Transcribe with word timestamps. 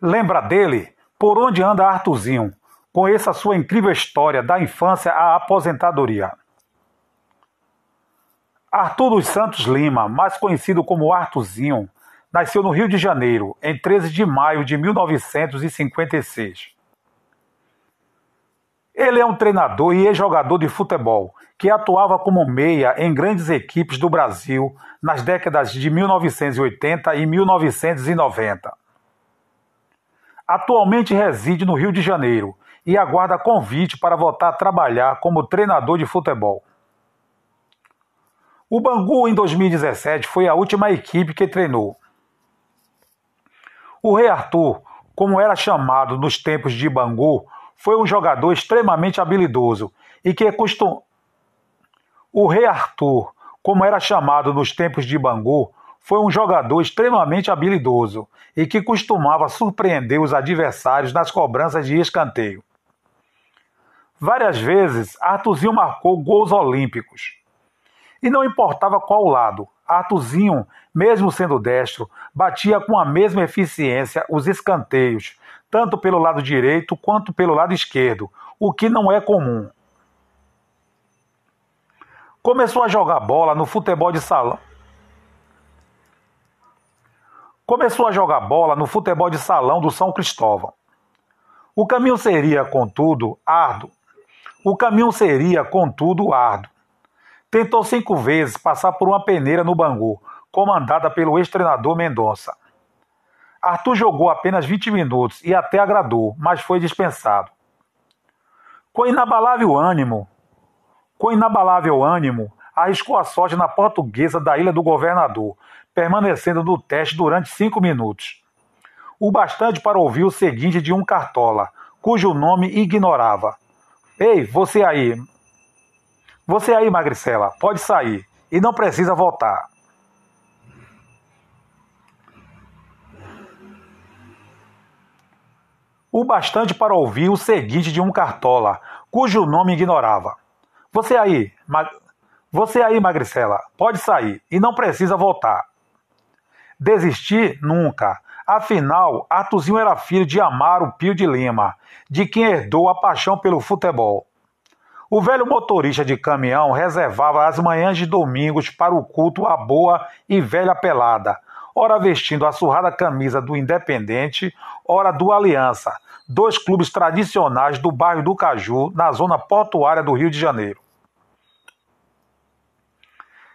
Lembra 0.00 0.40
dele? 0.40 0.94
Por 1.18 1.38
onde 1.38 1.62
anda 1.62 1.86
Artuzinho? 1.86 2.52
Conheça 2.92 3.30
a 3.30 3.34
sua 3.34 3.56
incrível 3.56 3.90
história 3.90 4.42
da 4.42 4.60
infância 4.60 5.12
à 5.12 5.36
aposentadoria. 5.36 6.32
Arthur 8.70 9.10
dos 9.10 9.26
Santos 9.26 9.66
Lima, 9.66 10.08
mais 10.08 10.36
conhecido 10.36 10.84
como 10.84 11.12
Artuzinho, 11.12 11.88
nasceu 12.32 12.62
no 12.62 12.70
Rio 12.70 12.88
de 12.88 12.98
Janeiro 12.98 13.56
em 13.62 13.78
13 13.78 14.10
de 14.10 14.24
maio 14.24 14.64
de 14.64 14.76
1956. 14.76 16.77
Ele 18.98 19.20
é 19.20 19.24
um 19.24 19.36
treinador 19.36 19.94
e 19.94 20.08
ex-jogador 20.08 20.58
de 20.58 20.68
futebol 20.68 21.32
que 21.56 21.70
atuava 21.70 22.18
como 22.18 22.44
meia 22.44 22.96
em 22.98 23.14
grandes 23.14 23.48
equipes 23.48 23.96
do 23.96 24.10
Brasil 24.10 24.74
nas 25.00 25.22
décadas 25.22 25.70
de 25.70 25.88
1980 25.88 27.14
e 27.14 27.24
1990. 27.24 28.76
Atualmente 30.48 31.14
reside 31.14 31.64
no 31.64 31.74
Rio 31.74 31.92
de 31.92 32.02
Janeiro 32.02 32.56
e 32.84 32.98
aguarda 32.98 33.38
convite 33.38 33.96
para 33.96 34.16
voltar 34.16 34.48
a 34.48 34.52
trabalhar 34.54 35.20
como 35.20 35.46
treinador 35.46 35.96
de 35.96 36.04
futebol. 36.04 36.64
O 38.68 38.80
Bangu, 38.80 39.28
em 39.28 39.34
2017, 39.34 40.26
foi 40.26 40.48
a 40.48 40.54
última 40.54 40.90
equipe 40.90 41.32
que 41.32 41.46
treinou. 41.46 41.96
O 44.02 44.16
Rei 44.16 44.28
Arthur, 44.28 44.82
como 45.14 45.40
era 45.40 45.54
chamado 45.54 46.18
nos 46.18 46.36
tempos 46.36 46.72
de 46.72 46.88
Bangu, 46.88 47.46
foi 47.78 47.96
um 47.96 48.04
jogador 48.04 48.52
extremamente 48.52 49.20
habilidoso 49.20 49.90
e 50.22 50.34
que 50.34 50.50
costum... 50.52 51.00
O 52.30 52.46
Rei 52.46 52.66
Arthur, 52.66 53.32
como 53.62 53.84
era 53.84 53.98
chamado 53.98 54.52
nos 54.52 54.72
tempos 54.72 55.06
de 55.06 55.16
Bangu, 55.16 55.72
foi 56.00 56.18
um 56.18 56.30
jogador 56.30 56.80
extremamente 56.82 57.50
habilidoso 57.50 58.28
e 58.56 58.66
que 58.66 58.82
costumava 58.82 59.48
surpreender 59.48 60.20
os 60.20 60.34
adversários 60.34 61.12
nas 61.12 61.30
cobranças 61.30 61.86
de 61.86 61.98
escanteio. 61.98 62.62
Várias 64.20 64.58
vezes, 64.58 65.16
Artuzinho 65.22 65.72
marcou 65.72 66.20
gols 66.22 66.50
olímpicos. 66.50 67.38
E 68.20 68.28
não 68.28 68.44
importava 68.44 69.00
qual 69.00 69.28
lado, 69.28 69.68
Artuzinho, 69.86 70.66
mesmo 70.92 71.30
sendo 71.30 71.58
destro, 71.58 72.10
batia 72.34 72.80
com 72.80 72.98
a 72.98 73.04
mesma 73.04 73.44
eficiência 73.44 74.26
os 74.28 74.48
escanteios, 74.48 75.38
tanto 75.70 75.98
pelo 75.98 76.18
lado 76.18 76.42
direito 76.42 76.96
quanto 76.96 77.32
pelo 77.32 77.54
lado 77.54 77.74
esquerdo, 77.74 78.30
o 78.58 78.72
que 78.72 78.88
não 78.88 79.12
é 79.12 79.20
comum. 79.20 79.68
Começou 82.42 82.82
a 82.82 82.88
jogar 82.88 83.20
bola 83.20 83.54
no 83.54 83.66
futebol 83.66 84.10
de 84.10 84.20
salão. 84.20 84.58
Começou 87.66 88.08
a 88.08 88.12
jogar 88.12 88.40
bola 88.40 88.74
no 88.74 88.86
futebol 88.86 89.28
de 89.28 89.38
salão 89.38 89.80
do 89.80 89.90
São 89.90 90.10
Cristóvão. 90.12 90.72
O 91.76 91.86
caminho 91.86 92.16
seria, 92.16 92.64
contudo, 92.64 93.38
árduo, 93.44 93.90
o 94.64 94.76
caminho 94.76 95.12
seria, 95.12 95.62
contudo, 95.62 96.32
árduo. 96.32 96.70
Tentou 97.50 97.84
cinco 97.84 98.16
vezes 98.16 98.56
passar 98.56 98.92
por 98.92 99.08
uma 99.08 99.24
peneira 99.24 99.62
no 99.62 99.74
Bangu, 99.74 100.20
comandada 100.50 101.10
pelo 101.10 101.38
ex-treinador 101.38 101.94
Mendonça. 101.94 102.56
Arthur 103.60 103.96
jogou 103.96 104.30
apenas 104.30 104.64
20 104.64 104.90
minutos 104.90 105.42
e 105.44 105.54
até 105.54 105.78
agradou, 105.78 106.34
mas 106.38 106.60
foi 106.60 106.78
dispensado. 106.78 107.50
Com 108.92 109.06
inabalável 109.06 109.76
ânimo, 109.76 110.28
com 111.18 111.32
inabalável 111.32 112.02
ânimo, 112.02 112.52
arriscou 112.74 113.18
a 113.18 113.24
sorte 113.24 113.56
na 113.56 113.68
portuguesa 113.68 114.40
da 114.40 114.56
Ilha 114.56 114.72
do 114.72 114.82
Governador, 114.82 115.56
permanecendo 115.94 116.62
no 116.62 116.80
teste 116.80 117.16
durante 117.16 117.48
cinco 117.50 117.80
minutos. 117.80 118.42
O 119.18 119.32
bastante 119.32 119.80
para 119.80 119.98
ouvir 119.98 120.24
o 120.24 120.30
seguinte 120.30 120.80
de 120.80 120.92
um 120.92 121.04
cartola, 121.04 121.68
cujo 122.00 122.32
nome 122.32 122.68
ignorava. 122.68 123.56
Ei, 124.18 124.44
você 124.44 124.84
aí. 124.84 125.16
Você 126.46 126.72
aí, 126.72 126.88
Magricela, 126.88 127.52
pode 127.60 127.80
sair 127.80 128.24
e 128.50 128.60
não 128.60 128.72
precisa 128.72 129.14
voltar. 129.14 129.68
O 136.10 136.24
bastante 136.24 136.74
para 136.74 136.94
ouvir 136.94 137.28
o 137.28 137.36
seguinte 137.36 137.92
de 137.92 138.00
um 138.00 138.10
cartola, 138.10 138.80
cujo 139.10 139.44
nome 139.44 139.74
ignorava. 139.74 140.36
Você 140.90 141.16
aí, 141.16 141.52
mag... 141.66 141.88
você 142.50 142.80
aí, 142.80 142.98
Magricela, 142.98 143.60
pode 143.76 143.98
sair 143.98 144.42
e 144.50 144.58
não 144.58 144.74
precisa 144.74 145.16
voltar. 145.16 145.64
Desistir 146.80 147.58
nunca. 147.60 148.18
Afinal, 148.46 149.26
Atuzinho 149.28 149.76
era 149.76 149.96
filho 149.96 150.24
de 150.24 150.40
Amaro 150.40 150.92
Pio 150.92 151.14
de 151.14 151.26
Lima, 151.26 151.74
de 152.08 152.24
quem 152.24 152.44
herdou 152.44 152.88
a 152.88 152.98
paixão 152.98 153.36
pelo 153.38 153.60
futebol. 153.60 154.26
O 155.10 155.20
velho 155.20 155.46
motorista 155.46 156.04
de 156.04 156.16
caminhão 156.16 156.72
reservava 156.72 157.46
as 157.46 157.58
manhãs 157.58 157.98
de 157.98 158.06
domingos 158.06 158.70
para 158.70 158.94
o 158.94 159.04
culto 159.04 159.46
à 159.46 159.56
boa 159.56 160.06
e 160.26 160.40
velha 160.40 160.74
pelada, 160.74 161.38
ora 161.78 161.96
vestindo 161.98 162.44
a 162.44 162.50
surrada 162.50 162.90
camisa 162.90 163.40
do 163.40 163.56
Independente, 163.56 164.52
ora 164.84 165.12
do 165.12 165.32
Aliança, 165.32 165.96
dois 166.28 166.58
clubes 166.58 166.90
tradicionais 166.90 167.78
do 167.78 167.92
bairro 167.92 168.22
do 168.22 168.34
Caju, 168.34 168.90
na 168.94 169.12
zona 169.12 169.38
portuária 169.38 170.02
do 170.02 170.12
Rio 170.12 170.28
de 170.28 170.38
Janeiro. 170.38 170.80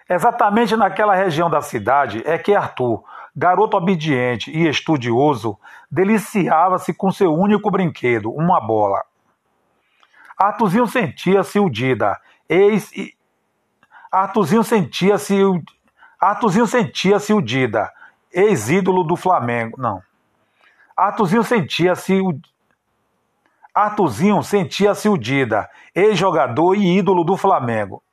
Exatamente 0.10 0.76
naquela 0.78 1.16
região 1.16 1.50
da 1.50 1.62
cidade 1.62 2.24
é 2.26 2.38
que 2.38 2.56
Arthur, 2.56 3.04
garoto 3.36 3.76
obediente 3.76 4.52
e 4.52 4.70
estudioso, 4.70 5.58
deliciava-se 5.92 6.94
com 6.94 7.12
seu 7.12 7.34
único 7.34 7.70
brinquedo, 7.70 8.32
uma 8.32 8.62
bola. 8.62 9.04
Artuzinho 10.38 10.88
sentia-se 10.88 11.60
udida, 11.60 12.18
ex 12.48 12.90
Artuzinho 14.10 14.64
sentia-se 14.64 15.36
Artuzinho 16.20 16.68
sentia-se 16.68 17.34
udida, 17.34 17.92
ex-ídolo 18.34 19.04
do 19.04 19.16
Flamengo. 19.16 19.80
Não. 19.80 20.02
Artuzinho 20.96 21.44
sentia-se 21.44 22.22
Artuzinho 23.74 24.44
sentia-se 24.44 25.10
udida, 25.10 25.68
ex-jogador 25.96 26.76
e 26.76 26.98
ídolo 26.98 27.24
do 27.24 27.36
Flamengo. 27.36 28.04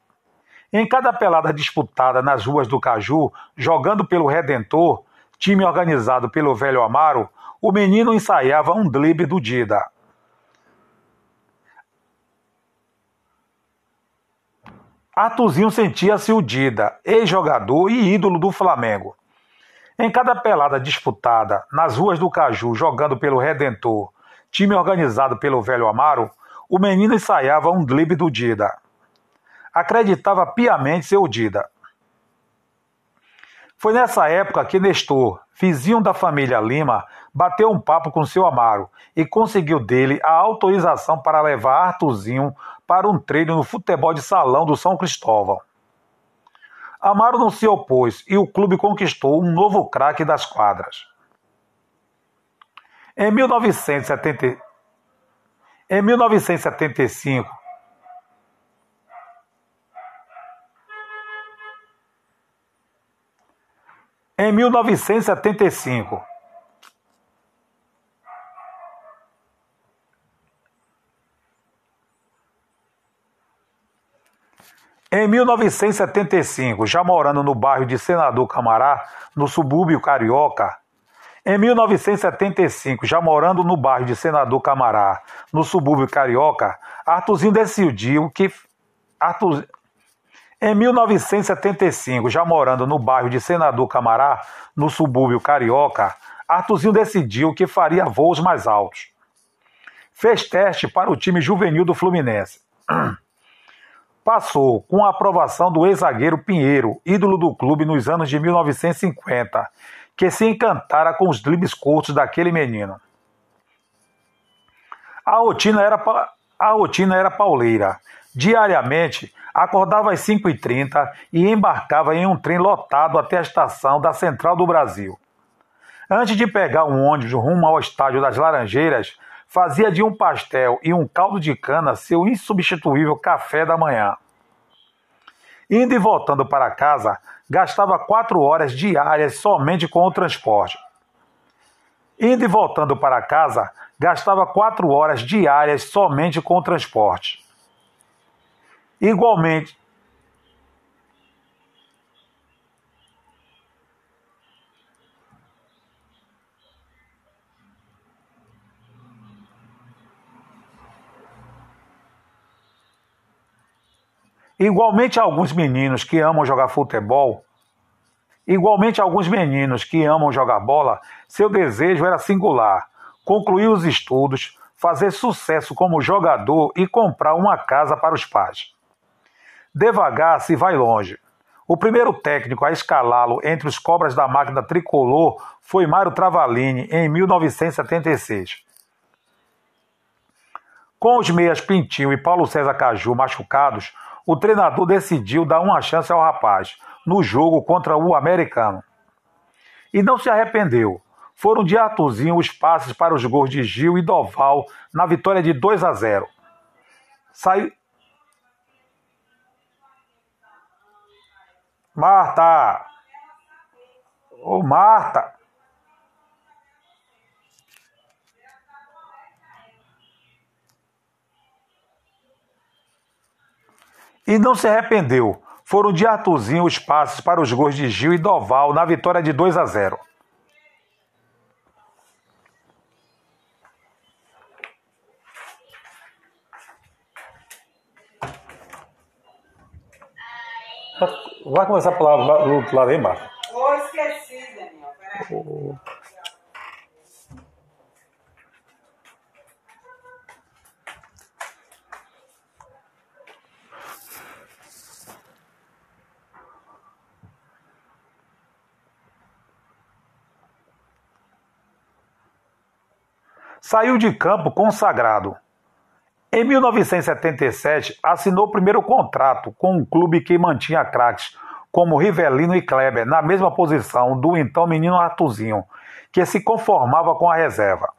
Em 0.73 0.89
cada 0.89 1.13
pelada 1.13 1.53
disputada 1.53 2.23
nas 2.23 2.47
ruas 2.47 2.67
do 2.67 2.81
Caju, 2.81 3.31
jogando 3.57 4.07
pelo 4.07 4.27
Redentor, 4.27 5.05
time 5.39 5.65
organizado 5.65 6.31
pelo 6.31 6.55
velho 6.55 6.83
Amaro, 6.83 7.29
o 7.61 7.73
menino 7.73 8.15
ensaiava 8.15 8.73
um 8.73 8.89
drible 8.89 9.27
do 9.27 9.39
Dida. 9.39 9.85
Atuzinho 15.15 15.71
sentia-se 15.71 16.33
o 16.33 16.41
Dida, 16.41 16.99
ex-jogador 17.05 17.91
e 17.91 18.15
ídolo 18.15 18.39
do 18.39 18.51
Flamengo. 18.51 19.15
Em 20.03 20.11
cada 20.11 20.35
pelada 20.35 20.81
disputada 20.81 21.63
nas 21.71 21.99
ruas 21.99 22.19
do 22.19 22.31
Caju, 22.31 22.75
jogando 22.75 23.19
pelo 23.19 23.39
Redentor, 23.39 24.11
time 24.51 24.75
organizado 24.75 25.39
pelo 25.39 25.61
velho 25.61 25.87
Amaro, 25.87 26.31
o 26.71 26.79
menino 26.79 27.13
ensaiava 27.13 27.69
um 27.69 27.85
drible 27.85 28.17
do 28.17 28.31
Dida. 28.31 28.79
Acreditava 29.75 30.47
piamente 30.47 31.05
ser 31.05 31.19
o 31.19 31.29
Dida. 31.29 31.69
Foi 33.77 33.93
nessa 33.93 34.27
época 34.27 34.65
que 34.65 34.81
Nestor, 34.81 35.39
vizinho 35.61 36.01
da 36.01 36.15
família 36.15 36.61
Lima, 36.61 37.05
bateu 37.35 37.71
um 37.71 37.79
papo 37.79 38.11
com 38.11 38.25
seu 38.25 38.47
Amaro 38.47 38.89
e 39.15 39.27
conseguiu 39.27 39.79
dele 39.79 40.19
a 40.25 40.33
autorização 40.33 41.21
para 41.21 41.43
levar 41.43 41.89
Artuzinho 41.89 42.57
para 42.87 43.07
um 43.07 43.19
treino 43.19 43.55
no 43.55 43.63
futebol 43.63 44.15
de 44.15 44.23
salão 44.23 44.65
do 44.65 44.79
São 44.79 44.97
Cristóvão. 44.97 45.61
Amaro 47.01 47.39
não 47.39 47.51
se 47.51 47.67
opôs 47.67 48.23
e 48.29 48.37
o 48.37 48.47
clube 48.47 48.77
conquistou 48.77 49.43
um 49.43 49.51
novo 49.53 49.89
craque 49.89 50.25
das 50.25 50.45
quadras. 50.45 51.07
Em 53.17 53.31
1970... 53.31 54.61
em 55.89 56.03
1975, 56.03 57.61
Em 64.43 64.53
1975, 64.53 66.25
Em 75.13 75.27
1975, 75.27 76.87
já 76.87 77.03
morando 77.03 77.43
no 77.43 77.53
bairro 77.53 77.85
de 77.85 77.99
Senador 77.99 78.47
Camará, 78.47 79.05
no 79.35 79.49
subúrbio 79.49 80.01
carioca, 80.01 80.79
em 81.45 81.59
1975, 81.59 83.05
já 83.05 83.21
morando 83.21 83.65
no 83.65 83.77
bairro 83.77 84.07
de 84.07 84.15
Senador 84.15 84.61
Camará, 84.61 85.21
no 85.53 85.65
subúrbio 85.65 86.07
carioca, 86.07 86.79
Artuzinho 87.05 87.51
decidiu 87.51 88.31
que 88.31 88.53
Arthur, 89.19 89.67
Em 90.63 90.77
1975, 90.77 92.31
já 92.31 92.45
morando 92.45 92.87
no 92.87 92.97
bairro 92.97 93.29
de 93.29 93.41
Senador 93.41 93.89
Camará, 93.89 94.41
no 94.77 94.89
subúrbio 94.89 95.41
carioca, 95.41 96.15
Artuzinho 96.47 96.93
decidiu 96.93 97.53
que 97.53 97.67
faria 97.67 98.05
voos 98.05 98.39
mais 98.39 98.65
altos. 98.69 99.09
Fez 100.13 100.49
teste 100.49 100.87
para 100.87 101.11
o 101.11 101.17
time 101.17 101.41
juvenil 101.41 101.85
do 101.85 101.95
Fluminense. 101.95 102.61
Passou 104.25 104.83
com 104.83 105.05
a 105.05 105.11
aprovação 105.11 105.73
do 105.73 105.87
ex-zagueiro 105.87 106.39
Pinheiro, 106.39 107.01
ídolo 107.05 107.39
do 107.39 107.55
clube 107.55 107.85
nos 107.85 108.09
anos 108.09 108.29
de 108.29 108.39
1950, 108.39 109.67
que 110.17 110.31
se 110.31 110.47
encantara 110.47 111.15
com 111.15 111.29
os 111.29 111.41
dribles 111.41 111.73
curtos 111.73 112.15
daquele 112.15 112.53
menino. 112.53 113.01
A 115.25 115.37
rotina 115.37 115.83
era, 115.83 116.03
a 116.59 116.73
rotina 116.73 117.17
era 117.17 117.31
pauleira. 117.31 117.99
Diariamente, 118.35 119.35
acordava 119.55 120.13
às 120.13 120.21
5h30 120.21 121.11
e 121.33 121.49
embarcava 121.49 122.15
em 122.15 122.27
um 122.27 122.37
trem 122.37 122.59
lotado 122.59 123.19
até 123.19 123.39
a 123.39 123.43
estação 123.43 124.01
da 124.01 124.13
Central 124.13 124.57
do 124.57 124.67
Brasil. 124.67 125.19
Antes 126.11 126.37
de 126.37 126.47
pegar 126.47 126.85
um 126.85 127.05
ônibus 127.05 127.33
rumo 127.33 127.67
ao 127.67 127.79
estádio 127.79 128.21
das 128.21 128.37
Laranjeiras, 128.37 129.17
fazia 129.53 129.91
de 129.91 130.01
um 130.01 130.17
pastel 130.17 130.79
e 130.81 130.95
um 130.95 131.09
caldo 131.09 131.41
de 131.41 131.57
cana 131.57 131.97
seu 131.97 132.27
insubstituível 132.29 133.17
café 133.17 133.67
da 133.67 133.77
manhã. 133.77 134.15
Indo 135.69 135.93
e 135.93 135.99
voltando 135.99 136.47
para 136.47 136.71
casa, 136.71 137.19
gastava 137.49 137.99
quatro 137.99 138.41
horas 138.41 138.73
diárias 138.73 139.39
somente 139.39 139.89
com 139.89 140.07
o 140.07 140.13
transporte. 140.13 140.79
Indo 142.19 142.45
e 142.45 142.49
voltando 142.49 142.97
para 142.97 143.23
casa, 143.23 143.69
gastava 143.99 144.47
quatro 144.47 144.89
horas 144.89 145.21
diárias 145.21 145.83
somente 145.83 146.41
com 146.41 146.55
o 146.55 146.63
transporte. 146.63 147.45
Igualmente, 149.01 149.77
Igualmente 164.61 165.19
alguns 165.19 165.55
meninos 165.55 166.05
que 166.05 166.21
amam 166.21 166.45
jogar 166.45 166.69
futebol, 166.69 167.43
igualmente 168.47 169.01
alguns 169.01 169.27
meninos 169.27 169.85
que 169.85 170.05
amam 170.05 170.31
jogar 170.31 170.61
bola, 170.61 171.01
seu 171.27 171.49
desejo 171.49 172.05
era 172.05 172.19
singular: 172.19 172.87
concluir 173.25 173.69
os 173.69 173.87
estudos, 173.87 174.59
fazer 174.77 175.13
sucesso 175.13 175.75
como 175.75 176.03
jogador 176.03 176.73
e 176.77 176.87
comprar 176.87 177.35
uma 177.37 177.57
casa 177.57 177.97
para 177.97 178.15
os 178.15 178.27
pais. 178.27 178.75
Devagar 179.75 180.39
se 180.43 180.55
vai 180.55 180.77
longe. 180.77 181.19
O 181.67 181.75
primeiro 181.75 182.13
técnico 182.13 182.67
a 182.67 182.71
escalá-lo 182.71 183.41
entre 183.43 183.67
os 183.67 183.79
cobras 183.79 184.15
da 184.15 184.29
máquina 184.29 184.63
tricolor 184.63 185.43
foi 185.63 185.87
Mário 185.87 186.13
Travalini, 186.13 186.87
em 186.91 187.09
1976. 187.09 188.63
Com 190.99 191.19
os 191.19 191.31
meias 191.31 191.63
Pintinho 191.63 192.13
e 192.13 192.23
Paulo 192.23 192.47
César 192.47 192.75
Caju 192.75 193.15
machucados, 193.15 193.95
o 194.31 194.37
treinador 194.37 194.87
decidiu 194.87 195.45
dar 195.45 195.61
uma 195.61 195.83
chance 195.83 196.13
ao 196.13 196.21
rapaz 196.21 196.79
no 197.05 197.21
jogo 197.21 197.65
contra 197.65 197.97
o 197.97 198.15
americano. 198.15 198.81
E 199.93 200.05
não 200.05 200.17
se 200.17 200.31
arrependeu. 200.31 201.03
Foram 201.35 201.65
de 201.65 201.77
Artuzinho 201.77 202.37
os 202.37 202.49
passes 202.49 202.93
para 202.93 203.13
os 203.13 203.25
gols 203.25 203.51
de 203.51 203.65
Gil 203.65 203.99
e 203.99 204.03
Doval 204.03 204.67
na 204.95 205.05
vitória 205.05 205.43
de 205.43 205.53
2 205.53 205.83
a 205.83 205.93
0. 205.95 206.29
Saiu, 207.33 207.73
Marta! 211.93 212.87
Ô 214.45 214.63
Marta! 214.63 215.40
E 224.27 224.39
não 224.39 224.55
se 224.55 224.69
arrependeu. 224.69 225.43
Foram 225.65 225.93
de 225.93 226.07
Artuzinho 226.07 226.65
os 226.65 226.79
passes 226.79 227.21
para 227.21 227.41
os 227.41 227.53
gols 227.53 227.75
de 227.75 227.89
Gil 227.89 228.13
e 228.13 228.19
Doval 228.19 228.75
na 228.75 228.85
vitória 228.85 229.23
de 229.23 229.33
2 229.33 229.57
a 229.57 229.65
0. 229.65 229.99
Vai 241.47 241.67
começar 241.67 241.93
pelo 241.93 242.09
lado, 242.09 242.81
aí 242.91 242.97
embaixo. 242.97 243.40
Saiu 263.71 263.97
de 263.99 264.13
campo 264.13 264.51
consagrado. 264.51 265.37
Em 266.33 266.43
1977, 266.43 267.97
assinou 268.03 268.47
o 268.47 268.51
primeiro 268.51 268.83
contrato 268.83 269.55
com 269.57 269.77
um 269.77 269.85
clube 269.85 270.23
que 270.23 270.37
mantinha 270.37 270.85
craques 270.85 271.39
como 271.71 271.97
Rivelino 271.97 272.57
e 272.57 272.63
Kleber 272.63 273.07
na 273.07 273.23
mesma 273.23 273.55
posição 273.55 274.19
do 274.19 274.37
então 274.37 274.67
menino 274.67 274.97
Artuzinho, 274.97 275.63
que 276.11 276.27
se 276.27 276.43
conformava 276.43 277.15
com 277.15 277.31
a 277.31 277.37
reserva. 277.37 277.93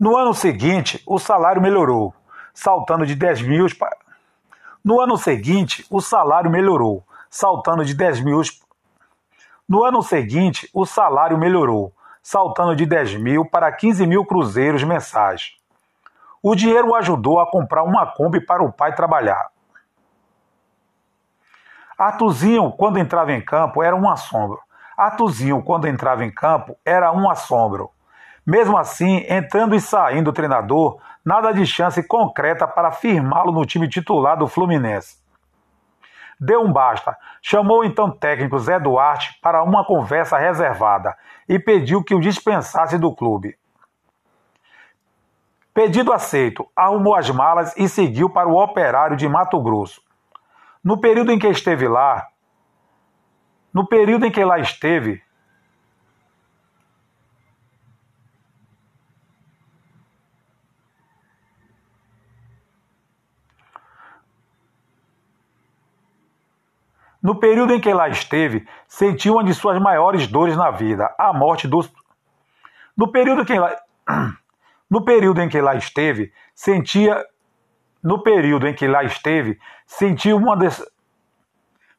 No 0.00 0.16
ano 0.16 0.32
seguinte, 0.32 1.02
o 1.06 1.18
salário 1.18 1.60
melhorou, 1.60 2.14
saltando 2.54 3.04
de 3.04 3.14
10 3.14 3.42
mil 3.42 3.66
para. 3.78 3.98
No 4.82 4.98
ano 4.98 5.18
seguinte, 5.18 5.86
o 5.90 6.00
salário 6.00 6.50
melhorou, 6.50 7.04
saltando 7.28 7.84
de 7.84 7.92
10 7.92 8.20
mil. 8.20 8.40
No 9.68 9.84
ano 9.84 10.02
seguinte, 10.02 10.70
o 10.72 10.86
salário 10.86 11.36
melhorou, 11.36 11.92
saltando 12.22 12.74
de 12.74 12.86
10 12.86 13.16
mil 13.16 13.44
para 13.44 13.70
15 13.70 14.06
mil 14.06 14.24
cruzeiros 14.24 14.82
mensais. 14.82 15.54
O 16.42 16.54
dinheiro 16.54 16.94
ajudou 16.94 17.38
a 17.38 17.50
comprar 17.50 17.82
uma 17.82 18.06
Kombi 18.06 18.40
para 18.40 18.62
o 18.62 18.72
pai 18.72 18.94
trabalhar. 18.94 19.50
Artuzinho, 21.98 22.72
quando 22.72 22.98
entrava 22.98 23.32
em 23.32 23.44
campo, 23.44 23.82
era 23.82 23.94
um 23.94 24.08
assombro. 24.08 24.60
Artuzinho, 24.96 25.62
quando 25.62 25.86
entrava 25.86 26.24
em 26.24 26.30
campo, 26.30 26.74
era 26.86 27.12
um 27.12 27.28
assombro. 27.28 27.90
Mesmo 28.50 28.76
assim, 28.76 29.24
entrando 29.28 29.76
e 29.76 29.80
saindo 29.80 30.30
o 30.30 30.32
treinador, 30.32 30.98
nada 31.24 31.52
de 31.52 31.64
chance 31.64 32.02
concreta 32.02 32.66
para 32.66 32.90
firmá-lo 32.90 33.52
no 33.52 33.64
time 33.64 33.88
titular 33.88 34.36
do 34.36 34.48
Fluminense. 34.48 35.20
Deu 36.40 36.60
um 36.60 36.72
basta. 36.72 37.16
Chamou 37.40 37.84
então 37.84 38.10
técnico 38.10 38.58
Zé 38.58 38.80
Duarte 38.80 39.38
para 39.40 39.62
uma 39.62 39.86
conversa 39.86 40.36
reservada 40.36 41.16
e 41.48 41.60
pediu 41.60 42.02
que 42.02 42.12
o 42.12 42.18
dispensasse 42.18 42.98
do 42.98 43.14
clube. 43.14 43.56
Pedido 45.72 46.12
aceito, 46.12 46.68
arrumou 46.74 47.14
as 47.14 47.30
malas 47.30 47.72
e 47.76 47.88
seguiu 47.88 48.28
para 48.28 48.48
o 48.48 48.60
operário 48.60 49.16
de 49.16 49.28
Mato 49.28 49.62
Grosso. 49.62 50.02
No 50.82 51.00
período 51.00 51.30
em 51.30 51.38
que 51.38 51.46
esteve 51.46 51.86
lá, 51.86 52.26
no 53.72 53.86
período 53.86 54.26
em 54.26 54.30
que 54.32 54.44
lá 54.44 54.58
esteve, 54.58 55.22
No 67.22 67.34
período 67.38 67.74
em 67.74 67.80
que 67.80 67.92
lá 67.92 68.08
esteve, 68.08 68.66
sentiu 68.88 69.34
uma 69.34 69.44
de 69.44 69.52
suas 69.52 69.78
maiores 69.80 70.26
dores 70.26 70.56
na 70.56 70.70
vida, 70.70 71.14
a 71.18 71.32
morte 71.32 71.68
dos. 71.68 71.92
No 72.96 73.12
período 73.12 73.44
que 73.44 73.58
lá, 73.58 73.76
no 74.90 75.04
período 75.04 75.40
em 75.42 75.48
que 75.48 75.60
lá 75.60 75.74
esteve, 75.74 76.32
sentia. 76.54 77.24
No 78.02 78.22
período 78.22 78.66
em 78.66 78.72
que 78.72 78.88
lá 78.88 79.04
esteve, 79.04 79.58
sentiu 79.86 80.38
uma 80.38 80.56
des... 80.56 80.82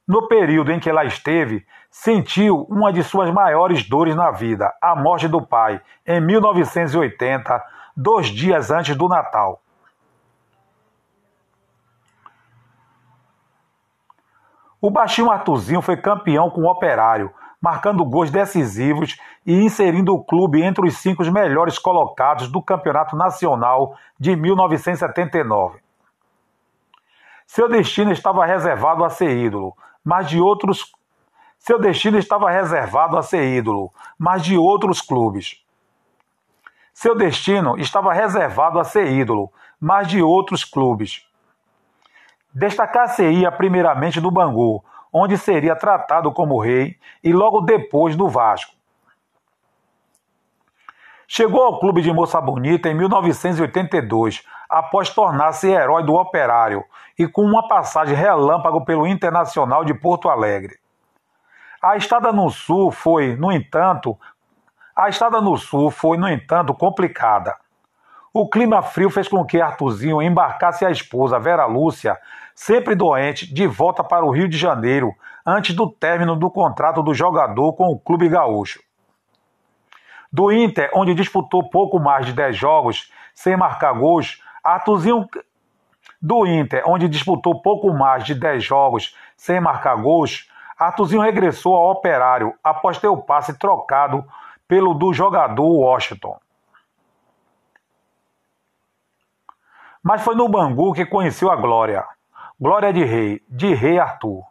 No 0.07 0.27
período 0.27 0.71
em 0.71 0.79
que 0.79 0.91
lá 0.91 1.05
esteve, 1.05 1.63
sentiu 1.91 2.65
uma 2.69 2.91
de 2.91 3.03
suas 3.03 3.29
maiores 3.29 3.87
dores 3.87 4.15
na 4.15 4.31
vida, 4.31 4.73
a 4.81 4.95
morte 4.95 5.27
do 5.27 5.39
pai, 5.45 5.79
em 6.07 6.19
1980, 6.19 7.63
dois 7.95 8.27
dias 8.27 8.71
antes 8.71 8.95
do 8.95 9.07
Natal. 9.07 9.61
O 14.81 14.89
baixinho 14.89 15.29
Artuzinho 15.29 15.81
foi 15.81 15.95
campeão 15.95 16.49
com 16.49 16.61
o 16.61 16.69
Operário, 16.69 17.31
marcando 17.61 18.03
gols 18.03 18.31
decisivos 18.31 19.15
e 19.45 19.53
inserindo 19.53 20.13
o 20.13 20.23
clube 20.23 20.63
entre 20.63 20.87
os 20.87 20.97
cinco 20.97 21.23
melhores 21.31 21.77
colocados 21.77 22.47
do 22.47 22.59
Campeonato 22.61 23.15
Nacional 23.15 23.95
de 24.19 24.35
1979. 24.35 25.79
Seu 27.45 27.69
destino 27.69 28.11
estava 28.11 28.43
reservado 28.45 29.05
a 29.05 29.09
ser 29.09 29.37
ídolo, 29.37 29.77
mas 30.03 30.27
de 30.27 30.39
outros 30.41 30.91
seu 31.59 31.79
destino 31.79 32.17
estava 32.17 32.49
reservado 32.49 33.15
a 33.15 33.21
ser 33.21 33.43
ídolo, 33.55 33.91
mas 34.17 34.43
de 34.43 34.57
outros 34.57 34.99
clubes. 34.99 35.63
Seu 36.91 37.15
destino 37.15 37.77
estava 37.77 38.11
reservado 38.13 38.79
a 38.79 38.83
ser 38.83 39.11
ídolo, 39.11 39.51
mas 39.79 40.07
de 40.07 40.23
outros 40.23 40.63
clubes. 40.63 41.23
Destacar-se-ia 42.53 43.51
primeiramente 43.51 44.19
no 44.19 44.31
Bangu, 44.31 44.83
onde 45.11 45.37
seria 45.37 45.75
tratado 45.75 46.31
como 46.31 46.61
rei, 46.61 46.97
e 47.23 47.33
logo 47.33 47.61
depois 47.61 48.15
no 48.15 48.27
Vasco. 48.27 48.73
Chegou 51.27 51.63
ao 51.63 51.79
clube 51.79 52.01
de 52.01 52.11
Moça 52.11 52.41
Bonita 52.41 52.89
em 52.89 52.93
1982, 52.93 54.43
após 54.69 55.09
tornar-se 55.09 55.69
herói 55.69 56.03
do 56.03 56.13
Operário 56.13 56.83
e 57.17 57.27
com 57.27 57.41
uma 57.43 57.67
passagem 57.67 58.15
relâmpago 58.15 58.83
pelo 58.83 59.07
Internacional 59.07 59.85
de 59.85 59.93
Porto 59.93 60.29
Alegre. 60.29 60.77
A 61.81 61.95
estada 61.95 62.31
no 62.31 62.49
Sul 62.49 62.91
foi, 62.91 63.35
no 63.35 63.51
entanto, 63.51 64.17
a 64.95 65.09
estada 65.09 65.41
no 65.41 65.57
Sul 65.57 65.89
foi, 65.89 66.17
no 66.17 66.27
entanto, 66.27 66.73
complicada. 66.73 67.55
O 68.33 68.47
clima 68.47 68.81
frio 68.81 69.09
fez 69.09 69.27
com 69.27 69.43
que 69.45 69.59
Artuzinho 69.59 70.21
embarcasse 70.21 70.85
a 70.85 70.91
esposa, 70.91 71.39
Vera 71.39 71.65
Lúcia, 71.65 72.17
sempre 72.55 72.95
doente, 72.95 73.51
de 73.51 73.67
volta 73.67 74.03
para 74.03 74.25
o 74.25 74.31
Rio 74.31 74.47
de 74.47 74.57
Janeiro, 74.57 75.13
antes 75.45 75.75
do 75.75 75.89
término 75.89 76.35
do 76.35 76.49
contrato 76.49 77.01
do 77.01 77.13
jogador 77.13 77.73
com 77.73 77.85
o 77.85 77.99
Clube 77.99 78.29
Gaúcho. 78.29 78.79
Do 80.31 80.51
Inter, 80.51 80.89
onde 80.95 81.13
disputou 81.13 81.69
pouco 81.69 81.99
mais 81.99 82.25
de 82.25 82.33
10 82.33 82.55
jogos 82.55 83.11
sem 83.33 83.57
marcar 83.57 83.93
gols, 83.93 84.41
Artuzinho 84.63 85.27
do 86.21 86.45
Inter, 86.45 86.83
onde 86.85 87.07
disputou 87.07 87.61
pouco 87.61 87.91
mais 87.91 88.23
de 88.23 88.35
10 88.35 88.63
jogos 88.63 89.15
sem 89.35 89.59
marcar 89.59 89.95
gols, 89.95 90.47
Artuzinho 90.77 91.21
regressou 91.21 91.75
ao 91.75 91.91
Operário 91.91 92.53
após 92.63 92.97
ter 92.97 93.07
o 93.07 93.17
passe 93.17 93.57
trocado 93.57 94.23
pelo 94.67 94.93
do 94.93 95.13
jogador 95.13 95.67
Washington. 95.67 96.39
Mas 100.01 100.23
foi 100.23 100.33
no 100.35 100.49
Bangu 100.49 100.93
que 100.93 101.05
conheceu 101.05 101.51
a 101.51 101.55
glória. 101.55 102.03
Glória 102.61 102.93
de 102.93 103.03
Rei, 103.03 103.41
de 103.49 103.73
Rei 103.73 103.97
Arthur. 103.97 104.43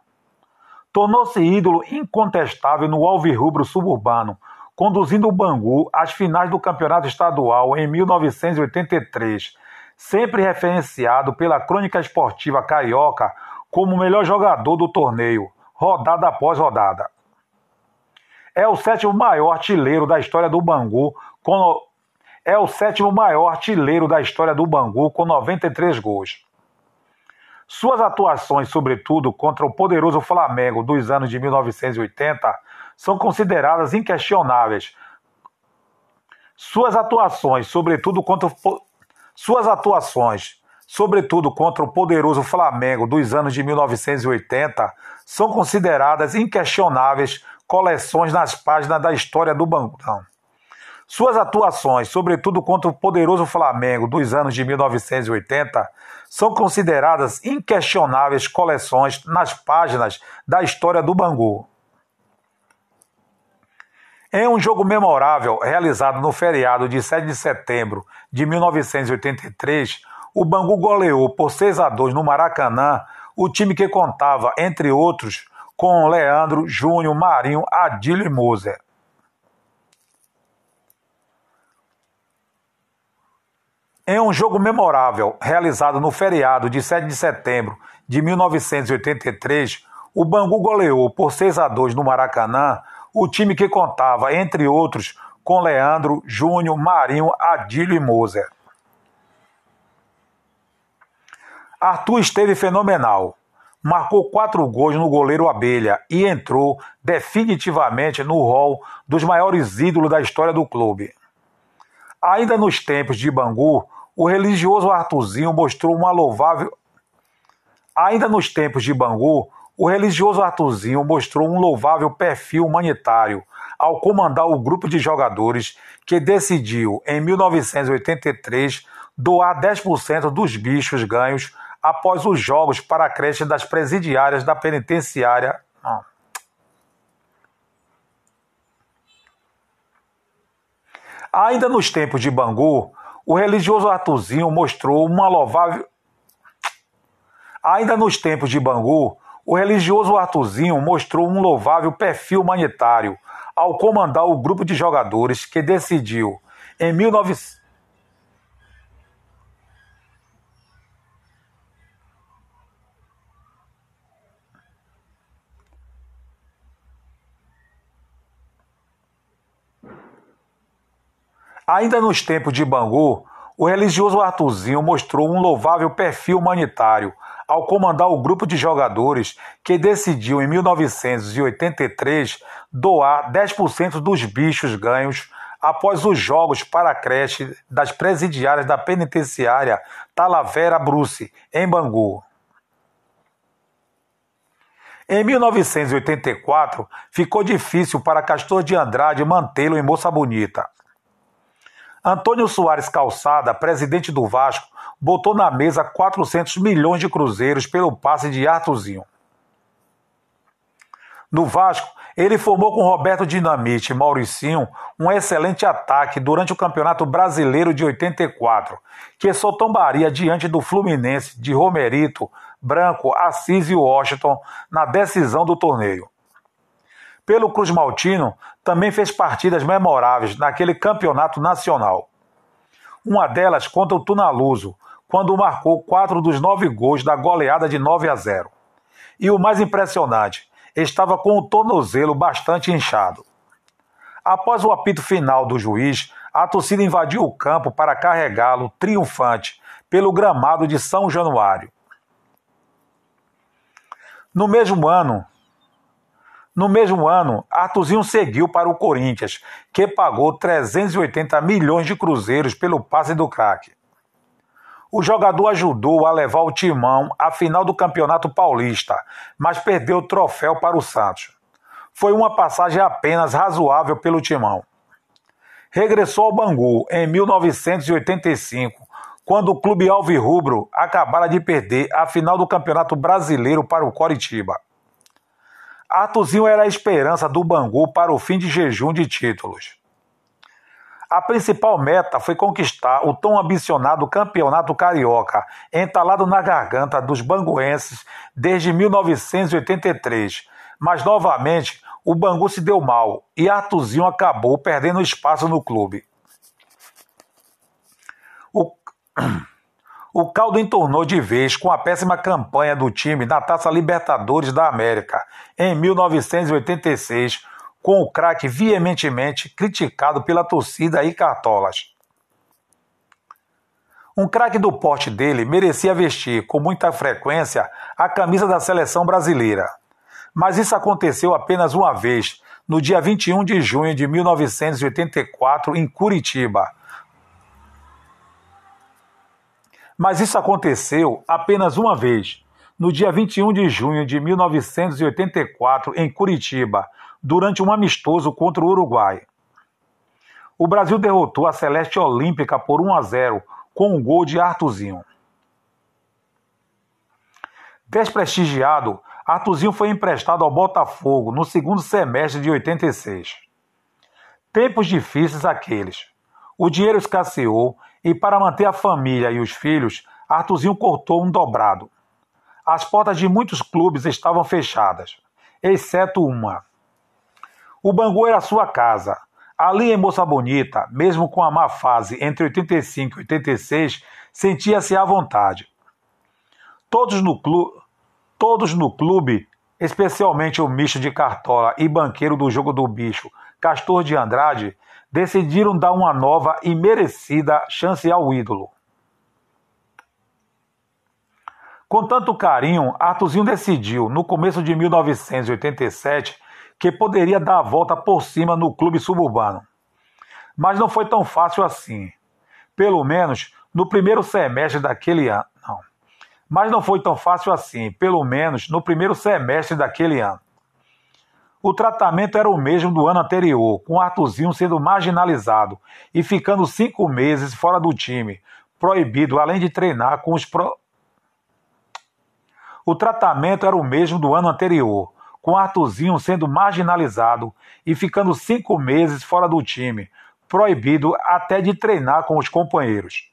Tornou-se 0.91 1.41
ídolo 1.41 1.81
incontestável 1.89 2.85
no 2.89 3.07
Alvirrubro 3.07 3.63
suburbano, 3.63 4.37
conduzindo 4.75 5.29
o 5.29 5.31
Bangu 5.31 5.89
às 5.93 6.11
finais 6.11 6.49
do 6.49 6.59
Campeonato 6.59 7.07
Estadual 7.07 7.77
em 7.77 7.87
1983, 7.87 9.55
sempre 9.95 10.41
referenciado 10.41 11.33
pela 11.33 11.61
crônica 11.61 12.01
esportiva 12.01 12.61
carioca 12.61 13.31
como 13.71 13.95
o 13.95 13.97
melhor 13.97 14.25
jogador 14.25 14.75
do 14.75 14.91
torneio, 14.91 15.49
rodada 15.73 16.27
após 16.27 16.59
rodada. 16.59 17.09
É 18.53 18.67
o 18.67 18.75
sétimo 18.75 19.13
maior 19.13 19.53
artilheiro 19.53 20.05
da 20.05 20.19
história 20.19 20.49
do 20.49 20.59
Bangu, 20.59 21.15
com 21.41 21.81
é 22.43 22.57
o 22.57 22.67
sétimo 22.67 23.09
maior 23.09 23.47
artilheiro 23.47 24.05
da 24.05 24.19
história 24.19 24.53
do 24.53 24.67
Bangu, 24.67 25.09
com 25.11 25.23
93 25.23 25.97
gols. 25.99 26.45
Suas 27.73 28.01
atuações, 28.01 28.67
sobretudo 28.67 29.31
contra 29.31 29.65
o 29.65 29.73
poderoso 29.73 30.19
Flamengo 30.19 30.83
dos 30.83 31.09
anos 31.09 31.29
de 31.29 31.39
1980, 31.39 32.53
são 32.97 33.17
consideradas 33.17 33.93
inquestionáveis. 33.93 34.93
Suas 36.53 36.97
atuações, 36.97 37.67
sobretudo 37.67 38.21
contra 38.21 38.49
o, 38.49 38.81
suas 39.33 39.69
atuações, 39.69 40.61
sobretudo 40.85 41.49
contra 41.55 41.81
o 41.81 41.87
poderoso 41.87 42.43
Flamengo 42.43 43.07
dos 43.07 43.33
anos 43.33 43.53
de 43.53 43.63
1980, 43.63 44.93
são 45.25 45.49
consideradas 45.49 46.35
inquestionáveis 46.35 47.41
coleções 47.65 48.33
nas 48.33 48.53
páginas 48.53 49.01
da 49.01 49.13
história 49.13 49.55
do 49.55 49.65
Bangu. 49.65 49.97
Suas 51.13 51.35
atuações, 51.35 52.07
sobretudo 52.07 52.63
contra 52.63 52.89
o 52.89 52.93
poderoso 52.93 53.45
Flamengo 53.45 54.07
dos 54.07 54.33
anos 54.33 54.55
de 54.55 54.63
1980, 54.63 55.85
são 56.29 56.53
consideradas 56.53 57.43
inquestionáveis 57.43 58.47
coleções 58.47 59.21
nas 59.25 59.53
páginas 59.53 60.21
da 60.47 60.63
história 60.63 61.03
do 61.03 61.13
Bangu. 61.13 61.67
Em 64.31 64.47
um 64.47 64.57
jogo 64.57 64.85
memorável 64.85 65.59
realizado 65.61 66.21
no 66.21 66.31
feriado 66.31 66.87
de 66.87 67.03
7 67.03 67.27
de 67.27 67.35
setembro 67.35 68.05
de 68.31 68.45
1983, 68.45 69.99
o 70.33 70.45
Bangu 70.45 70.77
goleou 70.77 71.35
por 71.35 71.51
6 71.51 71.77
a 71.77 71.89
2 71.89 72.13
no 72.13 72.23
Maracanã 72.23 73.01
o 73.35 73.49
time 73.49 73.75
que 73.75 73.89
contava, 73.89 74.53
entre 74.57 74.89
outros, 74.89 75.45
com 75.75 76.07
Leandro, 76.07 76.69
Júnior, 76.69 77.13
Marinho, 77.13 77.65
Adílio 77.69 78.25
e 78.25 78.29
Moser. 78.29 78.79
Em 84.05 84.19
um 84.19 84.33
jogo 84.33 84.57
memorável 84.57 85.37
realizado 85.39 85.99
no 85.99 86.09
feriado 86.09 86.69
de 86.69 86.81
7 86.81 87.05
de 87.05 87.15
setembro 87.15 87.77
de 88.07 88.19
1983, 88.19 89.85
o 90.13 90.25
Bangu 90.25 90.59
goleou 90.59 91.09
por 91.09 91.31
6 91.31 91.59
a 91.59 91.67
2 91.67 91.93
no 91.93 92.03
Maracanã 92.03 92.81
o 93.13 93.27
time 93.27 93.53
que 93.53 93.69
contava, 93.69 94.33
entre 94.33 94.67
outros, 94.67 95.17
com 95.43 95.61
Leandro, 95.61 96.23
Júnior, 96.25 96.77
Marinho, 96.77 97.29
Adílio 97.39 97.95
e 97.95 97.99
Moser. 97.99 98.49
Arthur 101.79 102.19
esteve 102.19 102.55
fenomenal. 102.55 103.37
Marcou 103.83 104.29
quatro 104.29 104.65
gols 104.67 104.95
no 104.95 105.09
goleiro 105.09 105.49
Abelha 105.49 105.99
e 106.09 106.25
entrou 106.25 106.79
definitivamente 107.03 108.23
no 108.23 108.35
rol 108.35 108.83
dos 109.07 109.23
maiores 109.23 109.79
ídolos 109.79 110.09
da 110.09 110.21
história 110.21 110.53
do 110.53 110.65
clube. 110.65 111.13
Ainda 112.21 112.57
nos 112.57 112.83
tempos 112.83 113.17
de 113.17 113.31
Bangu, 113.31 113.87
o 114.15 114.29
religioso 114.29 114.91
Artuzinho 114.91 115.51
mostrou 115.51 115.95
uma 115.95 116.11
louvável. 116.11 116.71
Ainda 117.95 118.29
nos 118.29 118.53
tempos 118.53 118.83
de 118.83 118.93
Bangu, 118.93 119.49
o 119.75 119.89
religioso 119.89 120.41
Artuzinho 120.41 121.03
mostrou 121.03 121.49
um 121.49 121.59
louvável 121.59 122.11
perfil 122.11 122.65
humanitário 122.65 123.43
ao 123.79 123.99
comandar 123.99 124.45
o 124.45 124.59
grupo 124.59 124.87
de 124.87 124.99
jogadores 124.99 125.75
que 126.05 126.19
decidiu, 126.19 127.01
em 127.07 127.19
1983, 127.19 128.85
doar 129.17 129.59
10% 129.59 130.29
dos 130.29 130.55
bichos 130.55 131.03
ganhos 131.03 131.55
após 131.81 132.23
os 132.25 132.39
jogos 132.39 132.79
para 132.79 133.05
a 133.05 133.09
creche 133.09 133.43
das 133.43 133.63
presidiárias 133.63 134.43
da 134.43 134.55
penitenciária. 134.55 135.59
Ainda 141.33 141.69
nos 141.69 141.89
tempos 141.89 142.19
de 142.19 142.29
Bangu, 142.29 142.91
o 143.25 143.35
religioso 143.35 143.87
Artuzinho 143.87 144.51
mostrou 144.51 145.05
uma 145.05 145.29
louvável. 145.29 145.85
Ainda 147.63 147.95
nos 147.95 148.17
tempos 148.17 148.49
de 148.49 148.59
Bangu, 148.59 149.17
o 149.45 149.55
religioso 149.55 150.17
Artuzinho 150.17 150.79
mostrou 150.81 151.29
um 151.29 151.39
louvável 151.39 151.91
perfil 151.93 152.41
humanitário 152.41 153.17
ao 153.55 153.77
comandar 153.77 154.25
o 154.25 154.37
grupo 154.41 154.65
de 154.65 154.73
jogadores 154.73 155.45
que 155.45 155.61
decidiu, 155.61 156.41
em 156.79 156.91
1900 156.91 157.60
Ainda 171.73 172.01
nos 172.01 172.21
tempos 172.21 172.51
de 172.51 172.65
Bangu, 172.65 173.25
o 173.57 173.65
religioso 173.65 174.19
Artuzinho 174.19 174.83
mostrou 174.83 175.33
um 175.33 175.39
louvável 175.39 175.89
perfil 175.91 176.37
humanitário 176.37 177.13
ao 177.47 177.65
comandar 177.65 178.09
o 178.09 178.21
grupo 178.21 178.45
de 178.45 178.57
jogadores 178.57 179.37
que 179.63 179.77
decidiu 179.77 180.41
em 180.41 180.47
1983 180.47 182.43
doar 182.73 183.31
10% 183.31 184.01
dos 184.01 184.25
bichos 184.25 184.75
ganhos 184.75 185.31
após 185.61 186.03
os 186.03 186.19
jogos 186.19 186.61
para 186.61 186.89
a 186.89 186.95
creche 186.95 187.55
das 187.69 187.89
presidiárias 187.89 188.65
da 188.65 188.77
penitenciária 188.77 189.79
Talavera 190.13 190.77
Bruce, 190.77 191.31
em 191.53 191.65
Bangu. 191.65 192.21
Em 195.07 195.23
1984, 195.23 196.85
ficou 197.09 197.45
difícil 197.45 198.01
para 198.01 198.21
Castor 198.21 198.61
de 198.61 198.75
Andrade 198.75 199.23
mantê-lo 199.23 199.77
em 199.77 199.81
Moça 199.81 200.11
Bonita. 200.11 200.67
Antônio 202.03 202.47
Soares 202.47 202.89
Calçada, 202.89 203.53
presidente 203.53 204.11
do 204.11 204.25
Vasco, 204.25 204.67
botou 204.99 205.35
na 205.35 205.51
mesa 205.51 205.83
400 205.83 206.57
milhões 206.57 206.99
de 206.99 207.07
cruzeiros 207.07 207.67
pelo 207.67 207.95
passe 207.95 208.31
de 208.31 208.47
Arthurzinho. 208.47 209.05
No 211.31 211.45
Vasco, 211.45 211.87
ele 212.17 212.37
formou 212.37 212.73
com 212.73 212.83
Roberto 212.83 213.25
Dinamite 213.25 213.93
e 213.93 213.95
Mauricinho 213.95 214.67
um 214.99 215.11
excelente 215.11 215.65
ataque 215.65 216.19
durante 216.19 216.51
o 216.51 216.55
Campeonato 216.55 217.05
Brasileiro 217.05 217.73
de 217.73 217.85
84, 217.85 218.77
que 219.17 219.31
só 219.31 219.51
tombaria 219.51 220.11
diante 220.11 220.47
do 220.47 220.59
Fluminense 220.59 221.39
de 221.39 221.53
Romerito, 221.53 222.29
Branco, 222.61 223.15
Assis 223.15 223.69
e 223.69 223.75
Washington 223.75 224.37
na 224.69 224.85
decisão 224.85 225.45
do 225.45 225.55
torneio. 225.55 226.10
Pelo 227.25 227.51
Cruz 227.51 227.69
Maltino, 227.69 228.33
também 228.63 228.91
fez 228.91 229.11
partidas 229.11 229.63
memoráveis 229.63 230.37
naquele 230.37 230.75
campeonato 230.75 231.39
nacional. 231.39 232.09
Uma 233.05 233.27
delas 233.27 233.67
contra 233.67 233.97
o 233.97 234.03
Tunaluso, 234.03 234.75
quando 235.07 235.35
marcou 235.35 235.83
quatro 235.83 236.21
dos 236.21 236.39
nove 236.39 236.69
gols 236.69 237.03
da 237.03 237.15
goleada 237.15 237.67
de 237.67 237.77
9 237.77 238.09
a 238.09 238.15
0. 238.15 238.49
E 239.19 239.29
o 239.29 239.37
mais 239.37 239.59
impressionante, 239.59 240.49
estava 240.75 241.17
com 241.17 241.37
o 241.37 241.47
tornozelo 241.47 242.15
bastante 242.15 242.71
inchado. 242.71 243.25
Após 244.23 244.63
o 244.63 244.71
apito 244.71 245.01
final 245.01 245.45
do 245.45 245.59
juiz, 245.59 246.13
a 246.33 246.47
torcida 246.47 246.83
invadiu 246.83 247.23
o 247.23 247.33
campo 247.33 247.71
para 247.71 247.95
carregá-lo 247.95 248.71
triunfante 248.79 249.59
pelo 249.89 250.13
gramado 250.13 250.65
de 250.65 250.79
São 250.79 251.09
Januário. 251.09 251.71
No 254.33 254.47
mesmo 254.47 254.87
ano, 254.87 255.25
no 256.53 256.67
mesmo 256.67 257.07
ano, 257.07 257.45
Artuzinho 257.49 258.03
seguiu 258.03 258.47
para 258.47 258.67
o 258.67 258.75
Corinthians, 258.75 259.41
que 259.71 259.87
pagou 259.87 260.37
380 260.37 261.39
milhões 261.39 261.85
de 261.85 261.95
cruzeiros 261.95 262.53
pelo 262.53 262.81
passe 262.81 263.15
do 263.15 263.29
craque. 263.29 263.71
O 264.91 265.01
jogador 265.01 265.47
ajudou 265.47 266.05
a 266.05 266.11
levar 266.11 266.41
o 266.41 266.51
timão 266.51 267.09
à 267.17 267.31
final 267.31 267.63
do 267.63 267.73
Campeonato 267.73 268.29
Paulista, 268.29 269.01
mas 269.37 269.59
perdeu 269.59 269.99
o 269.99 270.07
troféu 270.07 270.59
para 270.59 270.75
o 270.75 270.81
Santos. 270.81 271.31
Foi 271.93 272.11
uma 272.11 272.35
passagem 272.35 272.81
apenas 272.81 273.33
razoável 273.33 273.95
pelo 273.95 274.19
timão. 274.19 274.61
Regressou 275.71 276.25
ao 276.25 276.35
Bangu 276.35 276.85
em 276.91 277.07
1985, 277.07 278.85
quando 279.23 279.49
o 279.53 279.61
clube 279.61 279.87
alvirrubro 279.87 280.67
acabara 280.73 281.27
de 281.27 281.39
perder 281.39 281.87
a 281.93 282.05
final 282.05 282.37
do 282.37 282.45
Campeonato 282.45 282.93
Brasileiro 282.93 283.63
para 283.63 283.85
o 283.85 283.91
Coritiba. 283.93 284.59
Artuzinho 285.91 286.47
era 286.47 286.63
a 286.63 286.67
esperança 286.67 287.27
do 287.27 287.43
Bangu 287.43 287.91
para 287.91 288.13
o 288.13 288.17
fim 288.17 288.39
de 288.39 288.49
jejum 288.49 288.93
de 288.93 289.05
títulos. 289.05 289.75
A 291.09 291.21
principal 291.21 291.77
meta 291.77 292.21
foi 292.21 292.33
conquistar 292.33 293.05
o 293.05 293.13
tão 293.13 293.37
ambicionado 293.37 294.07
Campeonato 294.07 294.73
Carioca, 294.73 295.45
entalado 295.73 296.25
na 296.25 296.41
garganta 296.41 297.01
dos 297.01 297.19
banguenses 297.19 298.05
desde 298.33 298.71
1983. 298.71 300.47
Mas 300.79 301.03
novamente 301.03 301.83
o 302.05 302.15
Bangu 302.15 302.47
se 302.47 302.61
deu 302.61 302.79
mal 302.79 303.25
e 303.35 303.49
Artuzinho 303.49 304.05
acabou 304.05 304.57
perdendo 304.57 305.01
espaço 305.01 305.49
no 305.49 305.61
clube. 305.61 306.05
O 308.53 308.71
O 310.13 310.29
caldo 310.29 310.59
entornou 310.59 311.05
de 311.05 311.21
vez 311.21 311.55
com 311.55 311.71
a 311.71 311.77
péssima 311.77 312.17
campanha 312.17 312.75
do 312.75 312.91
time 312.91 313.25
na 313.25 313.39
Taça 313.39 313.69
Libertadores 313.71 314.51
da 314.51 314.67
América 314.67 315.25
em 315.57 315.73
1986, 315.73 317.45
com 317.81 318.01
o 318.01 318.11
craque 318.11 318.45
veementemente 318.45 319.47
criticado 319.47 320.21
pela 320.23 320.43
torcida 320.43 321.01
e 321.01 321.13
cartolas. 321.13 321.95
Um 324.17 324.27
craque 324.27 324.59
do 324.59 324.73
porte 324.73 325.09
dele 325.09 325.45
merecia 325.45 325.93
vestir 325.93 326.45
com 326.45 326.59
muita 326.59 326.91
frequência 326.91 327.69
a 327.97 328.09
camisa 328.09 328.45
da 328.45 328.59
seleção 328.59 329.05
brasileira. 329.05 329.65
Mas 330.33 330.57
isso 330.57 330.75
aconteceu 330.75 331.33
apenas 331.33 331.73
uma 331.73 331.93
vez, 331.93 332.41
no 332.67 332.81
dia 332.81 332.99
21 332.99 333.45
de 333.45 333.61
junho 333.61 333.95
de 333.95 334.05
1984, 334.07 335.77
em 335.77 335.87
Curitiba 335.87 336.69
Mas 340.01 340.19
isso 340.19 340.35
aconteceu 340.35 341.23
apenas 341.27 341.77
uma 341.77 341.95
vez, 341.95 342.43
no 342.79 342.91
dia 342.91 343.11
21 343.11 343.53
de 343.53 343.69
junho 343.69 344.03
de 344.03 344.19
1984, 344.19 345.93
em 345.95 346.11
Curitiba, 346.11 346.89
durante 347.21 347.61
um 347.61 347.71
amistoso 347.71 348.33
contra 348.33 348.65
o 348.65 348.67
Uruguai. 348.67 349.21
O 350.57 350.67
Brasil 350.67 350.97
derrotou 350.97 351.45
a 351.45 351.53
Celeste 351.53 351.99
Olímpica 351.99 352.57
por 352.57 352.81
1 352.81 352.95
a 352.95 353.01
0 353.03 353.43
com 353.75 353.95
um 353.95 354.01
gol 354.01 354.25
de 354.25 354.39
Artuzinho. 354.39 355.05
Desprestigiado, 357.85 358.99
Artuzinho 359.23 359.71
foi 359.71 359.89
emprestado 359.89 360.43
ao 360.43 360.49
Botafogo 360.49 361.31
no 361.31 361.45
segundo 361.45 361.79
semestre 361.79 362.41
de 362.41 362.49
86. 362.49 363.35
Tempos 364.51 364.87
difíceis 364.87 365.45
aqueles. 365.45 366.07
O 366.57 366.71
dinheiro 366.71 366.97
escasseou 366.97 367.77
e 368.03 368.13
para 368.15 368.39
manter 368.39 368.65
a 368.65 368.73
família 368.73 369.31
e 369.31 369.39
os 369.39 369.51
filhos, 369.51 370.03
Artuzinho 370.27 370.75
cortou 370.75 371.23
um 371.23 371.29
dobrado. 371.29 371.89
As 372.65 372.85
portas 372.85 373.17
de 373.17 373.27
muitos 373.27 373.61
clubes 373.61 374.05
estavam 374.05 374.43
fechadas, 374.43 375.17
exceto 375.61 376.23
uma. 376.23 376.63
O 377.83 377.91
Bangu 377.91 378.27
era 378.27 378.39
sua 378.39 378.67
casa. 378.67 379.17
Ali 379.57 379.91
em 379.91 379.97
Moça 379.97 380.25
Bonita, 380.25 380.87
mesmo 380.91 381.29
com 381.29 381.43
a 381.43 381.51
má 381.51 381.69
fase 381.69 382.17
entre 382.23 382.45
85 382.45 383.19
e 383.19 383.21
86, 383.21 384.03
sentia-se 384.33 384.95
à 384.95 385.05
vontade. 385.05 385.67
Todos 386.89 387.21
no, 387.21 387.39
clube, 387.39 387.79
todos 388.37 388.73
no 388.73 388.95
clube, 388.95 389.47
especialmente 389.79 390.61
o 390.61 390.67
misto 390.67 390.99
de 390.99 391.11
cartola 391.11 391.75
e 391.77 391.87
banqueiro 391.87 392.35
do 392.35 392.49
jogo 392.49 392.73
do 392.73 392.87
bicho, 392.87 393.29
Castor 393.59 394.03
de 394.03 394.15
Andrade, 394.15 394.75
decidiram 395.11 395.77
dar 395.77 395.91
uma 395.91 396.13
nova 396.13 396.59
e 396.63 396.73
merecida 396.73 397.65
chance 397.69 398.09
ao 398.11 398.33
ídolo. 398.33 398.69
Com 401.87 402.07
tanto 402.07 402.33
carinho, 402.35 402.95
Artuzinho 402.99 403.43
decidiu, 403.43 404.07
no 404.07 404.23
começo 404.23 404.63
de 404.63 404.73
1987, 404.73 406.39
que 406.79 406.91
poderia 406.91 407.39
dar 407.39 407.59
a 407.59 407.61
volta 407.61 407.95
por 407.95 408.23
cima 408.23 408.55
no 408.55 408.73
clube 408.73 408.99
suburbano. 408.99 409.61
Mas 410.57 410.79
não 410.79 410.89
foi 410.89 411.05
tão 411.05 411.23
fácil 411.23 411.63
assim. 411.63 412.11
Pelo 412.75 413.03
menos 413.03 413.53
no 413.73 413.87
primeiro 413.87 414.23
semestre 414.23 414.81
daquele 414.81 415.29
ano. 415.29 415.45
Não. 415.67 415.79
Mas 416.49 416.71
não 416.71 416.81
foi 416.81 417.01
tão 417.01 417.15
fácil 417.15 417.53
assim, 417.53 417.91
pelo 417.93 418.23
menos 418.23 418.69
no 418.69 418.81
primeiro 418.81 419.15
semestre 419.15 419.77
daquele 419.77 420.19
ano. 420.19 420.39
O 421.63 421.73
tratamento 421.73 422.37
era 422.37 422.49
o 422.49 422.57
mesmo 422.57 422.91
do 422.91 423.07
ano 423.07 423.19
anterior, 423.19 423.79
com 423.81 424.01
Artuzinho 424.01 424.51
sendo 424.51 424.79
marginalizado 424.79 425.77
e 426.13 426.23
ficando 426.23 426.65
cinco 426.65 427.07
meses 427.07 427.53
fora 427.53 427.79
do 427.79 427.93
time, 427.93 428.41
proibido, 428.79 429.39
além 429.39 429.59
de 429.59 429.69
treinar 429.69 430.23
com 430.23 430.33
os 430.33 430.43
pro... 430.43 430.75
O 432.83 432.95
tratamento 432.95 433.65
era 433.65 433.75
o 433.75 433.83
mesmo 433.83 434.17
do 434.17 434.33
ano 434.33 434.47
anterior, 434.47 435.13
com 435.39 435.55
Artuzinho 435.55 436.17
sendo 436.19 436.47
marginalizado 436.47 437.53
e 437.85 437.93
ficando 437.93 438.33
cinco 438.33 438.79
meses 438.79 439.23
fora 439.23 439.47
do 439.47 439.61
time, 439.61 440.09
proibido 440.47 441.15
até 441.23 441.61
de 441.61 441.75
treinar 441.75 442.23
com 442.23 442.37
os 442.37 442.49
companheiros. 442.49 443.31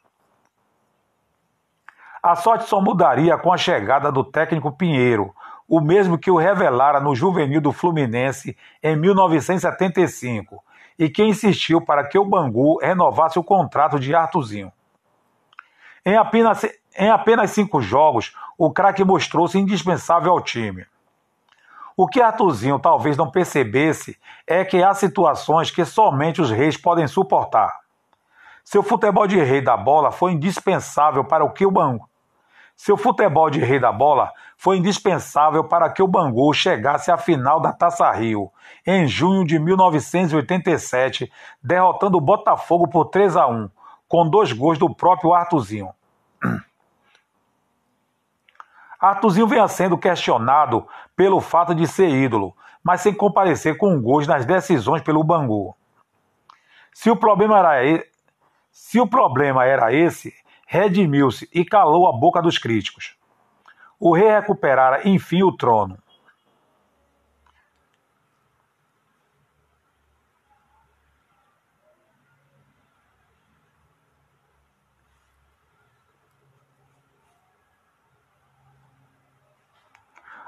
A 2.23 2.35
sorte 2.35 2.65
só 2.69 2.81
mudaria 2.81 3.39
com 3.39 3.51
a 3.51 3.57
chegada 3.57 4.13
do 4.13 4.23
técnico 4.23 4.73
Pinheiro, 4.73 5.35
o 5.69 5.81
mesmo 5.81 6.17
que 6.17 6.31
o 6.31 6.37
revelara 6.37 6.99
no 6.99 7.15
juvenil 7.15 7.61
do 7.61 7.73
Fluminense 7.73 8.57
em 8.83 8.97
1975 8.97 10.65
e 10.99 11.11
que 11.11 11.23
insistiu 11.23 11.81
para 11.81 12.09
que 12.09 12.19
o 12.19 12.25
Bangu 12.25 12.79
renovasse 12.81 13.39
o 13.39 13.45
contrato 13.45 14.01
de 14.01 14.15
Artuzinho. 14.15 14.73
Em 16.05 16.17
apenas, 16.17 16.65
em 16.97 17.11
apenas 17.11 17.51
cinco 17.51 17.83
jogos, 17.83 18.35
o 18.57 18.73
craque 18.73 19.05
mostrou-se 19.05 19.59
indispensável 19.59 20.33
ao 20.33 20.41
time. 20.41 20.87
O 21.95 22.09
que 22.09 22.23
Artuzinho 22.23 22.79
talvez 22.79 23.17
não 23.17 23.31
percebesse 23.31 24.17
é 24.47 24.65
que 24.65 24.83
há 24.83 24.95
situações 24.95 25.71
que 25.71 25.85
somente 25.85 26.41
os 26.41 26.51
reis 26.51 26.77
podem 26.77 27.07
suportar. 27.07 27.71
Seu 28.65 28.83
futebol 28.83 29.27
de 29.27 29.37
rei 29.37 29.61
da 29.61 29.77
bola 29.77 30.11
foi 30.11 30.33
indispensável 30.33 31.25
para 31.25 31.45
o 31.45 31.51
que 31.51 31.67
o 31.67 31.71
Bangu 31.71 32.09
seu 32.79 32.97
futebol 32.97 33.51
de 33.51 33.59
rei 33.59 33.81
da 33.81 33.91
bola 33.91 34.33
foi 34.57 34.77
indispensável 34.77 35.65
para 35.65 35.91
que 35.91 36.01
o 36.01 36.07
Bangu 36.07 36.55
chegasse 36.55 37.11
à 37.11 37.19
final 37.19 37.59
da 37.59 37.73
Taça 37.73 38.09
Rio, 38.13 38.53
em 38.87 39.05
junho 39.05 39.45
de 39.45 39.59
1987, 39.59 41.31
derrotando 41.61 42.19
o 42.19 42.21
Botafogo 42.21 42.87
por 42.87 43.07
3 43.07 43.37
a 43.37 43.49
1, 43.49 43.69
com 44.07 44.31
dois 44.31 44.53
gols 44.53 44.79
do 44.79 44.89
próprio 44.95 45.35
Artuzinho. 45.35 45.91
Artuzinho 49.01 49.49
vinha 49.49 49.67
sendo 49.67 49.99
questionado 49.99 50.87
pelo 51.17 51.41
fato 51.41 51.75
de 51.75 51.85
ser 51.85 52.09
ídolo, 52.09 52.57
mas 52.81 53.01
sem 53.01 53.13
comparecer 53.13 53.77
com 53.77 54.01
gols 54.01 54.29
nas 54.29 54.47
decisões 54.47 55.03
pelo 55.03 55.25
Bangu. 55.25 55.75
Se 56.95 57.11
o 57.11 57.17
problema 57.17 57.59
era, 57.59 58.05
Se 58.71 59.01
o 59.01 59.07
problema 59.07 59.65
era 59.65 59.93
esse, 59.93 60.33
redimiu-se 60.71 61.49
e 61.51 61.65
calou 61.65 62.07
a 62.07 62.13
boca 62.13 62.43
dos 62.43 62.59
críticos. 62.59 63.17
O 63.99 64.15
rei 64.15 64.29
recuperara 64.29 65.09
enfim 65.09 65.43
o 65.43 65.57
trono. 65.57 65.99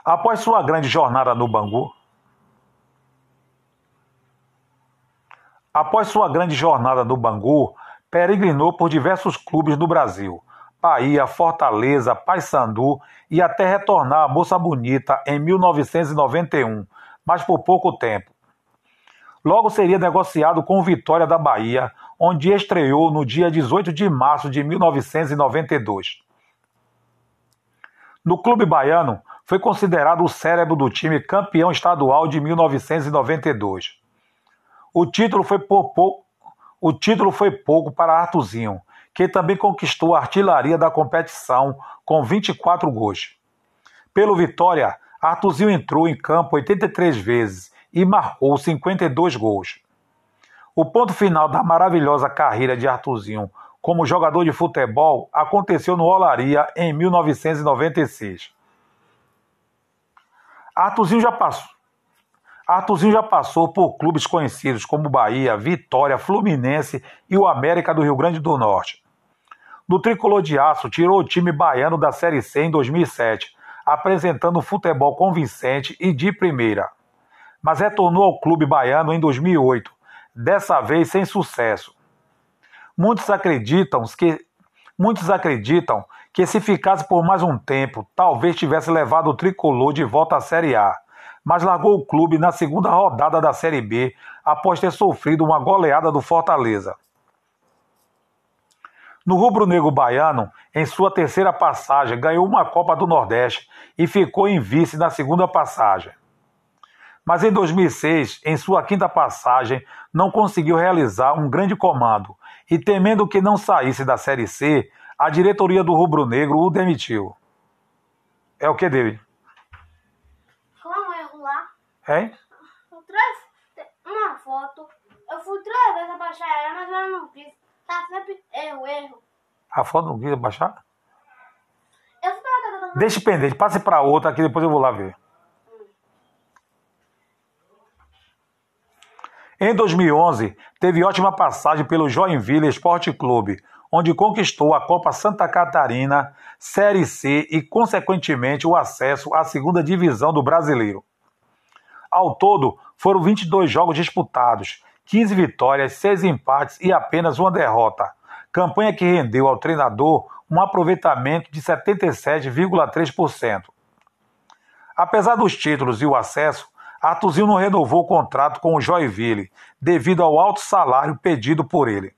Após 0.05 0.41
sua 0.41 0.63
grande 0.63 0.89
jornada 0.89 1.35
no 1.35 1.49
Bangu, 1.49 1.95
após 5.73 6.09
sua 6.09 6.29
grande 6.29 6.55
jornada 6.55 7.05
no 7.05 7.17
Bangu, 7.17 7.75
peregrinou 8.11 8.77
por 8.77 8.89
diversos 8.89 9.37
clubes 9.37 9.77
no 9.77 9.87
Brasil, 9.87 10.43
Bahia, 10.81 11.27
Fortaleza, 11.27 12.15
Paysandu 12.15 12.99
e 13.31 13.41
até 13.41 13.69
retornar 13.69 14.25
a 14.25 14.29
Moça 14.29 14.59
Bonita 14.59 15.23
em 15.27 15.39
1991, 15.39 16.87
mas 17.25 17.45
por 17.45 17.61
pouco 17.61 17.93
tempo. 17.99 18.31
Logo 19.45 19.71
seria 19.71 19.99
negociado 19.99 20.63
com 20.63 20.79
o 20.79 20.83
Vitória 20.83 21.27
da 21.27 21.39
Bahia, 21.39 21.93
onde 22.19 22.53
estreou 22.53 23.11
no 23.11 23.25
dia 23.25 23.51
18 23.51 23.93
de 23.93 24.09
março 24.09 24.51
de 24.51 24.63
1992. 24.63 26.19
No 28.23 28.37
clube 28.37 28.67
baiano, 28.67 29.21
foi 29.47 29.59
considerado 29.59 30.23
o 30.23 30.29
cérebro 30.29 30.77
do 30.77 30.91
time 30.91 31.19
campeão 31.21 31.71
estadual 31.71 32.29
de 32.29 32.41
1992. 32.41 33.99
O 34.93 35.07
título 35.07 35.43
foi, 35.43 35.59
por 35.59 35.95
pouco, 35.95 36.25
o 36.81 36.93
título 36.93 37.31
foi 37.31 37.51
pouco 37.51 37.93
para 37.93 38.19
Artuzinho, 38.19 38.81
que 39.13 39.29
também 39.29 39.57
conquistou 39.57 40.15
a 40.15 40.21
artilharia 40.21 40.79
da 40.79 40.91
competição 40.91 41.79
com 42.05 42.23
24 42.23 42.91
gols. 42.91 43.37
Pelo 44.15 44.35
Vitória, 44.35 44.97
Artuzinho 45.21 45.71
entrou 45.71 46.09
em 46.09 46.17
campo 46.17 46.57
83 46.57 47.17
vezes 47.19 47.73
e 47.93 48.05
marcou 48.05 48.57
52 48.57 49.37
gols. 49.37 49.81
O 50.75 50.85
ponto 50.85 51.13
final 51.13 51.49
da 51.49 51.63
maravilhosa 51.63 52.31
carreira 52.31 52.77
de 52.77 52.89
Artuzinho 52.89 53.51
como 53.83 54.07
jogador 54.07 54.45
de 54.45 54.53
futebol 54.53 55.29
aconteceu 55.33 55.97
no 55.97 56.05
Olaria 56.05 56.67
em 56.77 56.93
1996. 56.93 58.53
Artuzinho 60.75 61.21
já 61.21 61.33
passou. 61.33 61.80
Artuzinho 62.71 63.13
já 63.13 63.23
passou 63.23 63.73
por 63.73 63.97
clubes 63.97 64.29
conhecidos 64.29 64.85
como 64.85 65.11
Bahia, 65.11 65.57
Vitória, 65.57 66.17
Fluminense 66.17 67.03
e 67.29 67.37
o 67.37 67.49
América 67.49 67.93
do 67.93 68.01
Rio 68.01 68.15
Grande 68.15 68.39
do 68.39 68.57
Norte. 68.57 69.03
No 69.89 70.01
tricolor 70.01 70.41
de 70.41 70.57
aço, 70.57 70.89
tirou 70.89 71.19
o 71.19 71.25
time 71.25 71.51
baiano 71.51 71.99
da 71.99 72.13
Série 72.13 72.41
C 72.41 72.63
em 72.63 72.71
2007, 72.71 73.57
apresentando 73.85 74.63
futebol 74.63 75.17
convincente 75.17 75.97
e 75.99 76.13
de 76.13 76.33
primeira. 76.33 76.89
Mas 77.61 77.81
retornou 77.81 78.23
ao 78.23 78.41
clube 78.41 78.65
baiano 78.65 79.13
em 79.13 79.19
2008, 79.19 79.91
dessa 80.33 80.81
vez 80.81 81.11
sem 81.11 81.25
sucesso. 81.25 81.93
Muitos 82.97 83.29
acreditam 83.31 84.05
que 84.17 84.39
muitos 84.97 85.29
acreditam 85.29 86.05
que 86.33 86.47
se 86.47 86.61
ficasse 86.61 87.09
por 87.09 87.27
mais 87.27 87.43
um 87.43 87.59
tempo, 87.59 88.07
talvez 88.15 88.55
tivesse 88.55 88.93
levado 88.93 89.29
o 89.29 89.37
tricolor 89.37 89.93
de 89.93 90.05
volta 90.05 90.37
à 90.37 90.41
Série 90.41 90.77
A, 90.77 90.95
mas 91.45 91.63
largou 91.63 91.95
o 91.95 92.05
clube 92.05 92.39
na 92.39 92.53
segunda 92.53 92.91
rodada 92.91 93.41
da 93.41 93.53
Série 93.53 93.81
B 93.81 94.15
após 94.45 94.81
ter 94.81 94.93
sofrido 94.93 95.45
uma 95.45 95.59
goleada 95.59 96.13
do 96.13 96.21
Fortaleza. 96.21 96.97
No 99.25 99.37
rubro-negro 99.37 99.91
baiano, 99.91 100.51
em 100.75 100.87
sua 100.87 101.13
terceira 101.13 101.53
passagem, 101.53 102.19
ganhou 102.19 102.47
uma 102.47 102.65
Copa 102.65 102.97
do 102.97 103.07
Nordeste 103.07 103.69
e 103.97 104.07
ficou 104.07 104.49
em 104.49 104.59
vice 104.59 104.97
na 104.97 105.11
segunda 105.11 105.47
passagem. 105.47 106.13
Mas 107.25 107.45
em 107.45 107.53
2006, 107.53 108.41
em 108.45 108.57
sua 108.57 108.83
quinta 108.83 109.09
passagem, 109.09 109.85
não 110.13 110.31
conseguiu 110.31 110.77
realizar 110.77 111.35
um 111.35 111.49
grande 111.51 111.77
comando 111.77 112.35
e, 112.71 112.79
temendo 112.79 113.29
que 113.29 113.41
não 113.41 113.57
saísse 113.57 114.05
da 114.05 114.17
Série 114.17 114.49
C, 114.49 114.91
a 115.19 115.29
diretoria 115.29 115.85
do 115.85 115.95
Rubro 115.95 116.25
Negro 116.27 116.59
o 116.59 116.71
demitiu. 116.71 117.37
É 118.59 118.69
o 118.69 118.75
que 118.75 118.89
dele? 118.89 119.21
Hein? 122.11 122.37
Eu 122.91 123.03
trouxe 123.03 123.91
uma 124.05 124.35
foto. 124.39 124.89
Eu 125.31 125.39
fui 125.39 125.63
três 125.63 125.95
vezes 125.95 126.11
abaixar 126.11 126.49
ela, 126.65 126.75
mas 126.75 126.89
ela 126.89 127.09
não 127.09 127.29
quis. 127.29 127.47
Tá 127.87 128.05
sempre 128.09 128.43
erro, 128.53 128.85
erro. 128.85 129.23
A 129.71 129.85
foto 129.85 130.09
não 130.09 130.19
quis 130.19 130.35
baixar? 130.35 130.85
Eu 132.21 132.33
fui 132.33 132.41
pra 132.41 132.93
Deixe 132.97 133.21
pendente, 133.21 133.55
passe 133.55 133.79
para 133.79 134.03
outra 134.03 134.33
que 134.33 134.43
depois 134.43 134.65
eu 134.65 134.71
vou 134.71 134.81
lá 134.81 134.91
ver. 134.91 135.15
Em 139.61 139.73
2011, 139.73 140.57
teve 140.81 141.05
ótima 141.05 141.37
passagem 141.37 141.87
pelo 141.87 142.09
Joinville 142.09 142.67
Esporte 142.67 143.13
Clube, 143.13 143.63
onde 143.93 144.15
conquistou 144.15 144.75
a 144.75 144.85
Copa 144.85 145.13
Santa 145.13 145.47
Catarina, 145.49 146.35
Série 146.59 147.07
C 147.07 147.47
e, 147.51 147.63
consequentemente, 147.63 148.67
o 148.67 148.75
acesso 148.75 149.33
à 149.33 149.45
segunda 149.45 149.83
divisão 149.83 150.33
do 150.33 150.43
brasileiro. 150.43 151.05
Ao 152.11 152.35
todo, 152.35 152.77
foram 152.97 153.23
22 153.23 153.71
jogos 153.71 153.97
disputados, 153.97 154.83
15 155.07 155.35
vitórias, 155.35 155.93
6 155.95 156.25
empates 156.25 156.79
e 156.81 156.93
apenas 156.93 157.39
uma 157.39 157.51
derrota. 157.51 158.11
Campanha 158.53 158.93
que 158.93 159.05
rendeu 159.05 159.47
ao 159.47 159.59
treinador 159.59 160.27
um 160.51 160.61
aproveitamento 160.61 161.51
de 161.53 161.63
77,3%. 161.63 163.63
Apesar 164.97 165.37
dos 165.37 165.57
títulos 165.57 166.03
e 166.03 166.07
o 166.07 166.17
acesso, 166.17 166.69
Artuzinho 167.01 167.47
não 167.47 167.55
renovou 167.55 168.03
o 168.03 168.07
contrato 168.07 168.61
com 168.61 168.75
o 168.75 168.81
Joinville, 168.81 169.51
devido 169.81 170.23
ao 170.23 170.39
alto 170.39 170.61
salário 170.61 171.19
pedido 171.23 171.65
por 171.65 171.89
ele. 171.89 172.13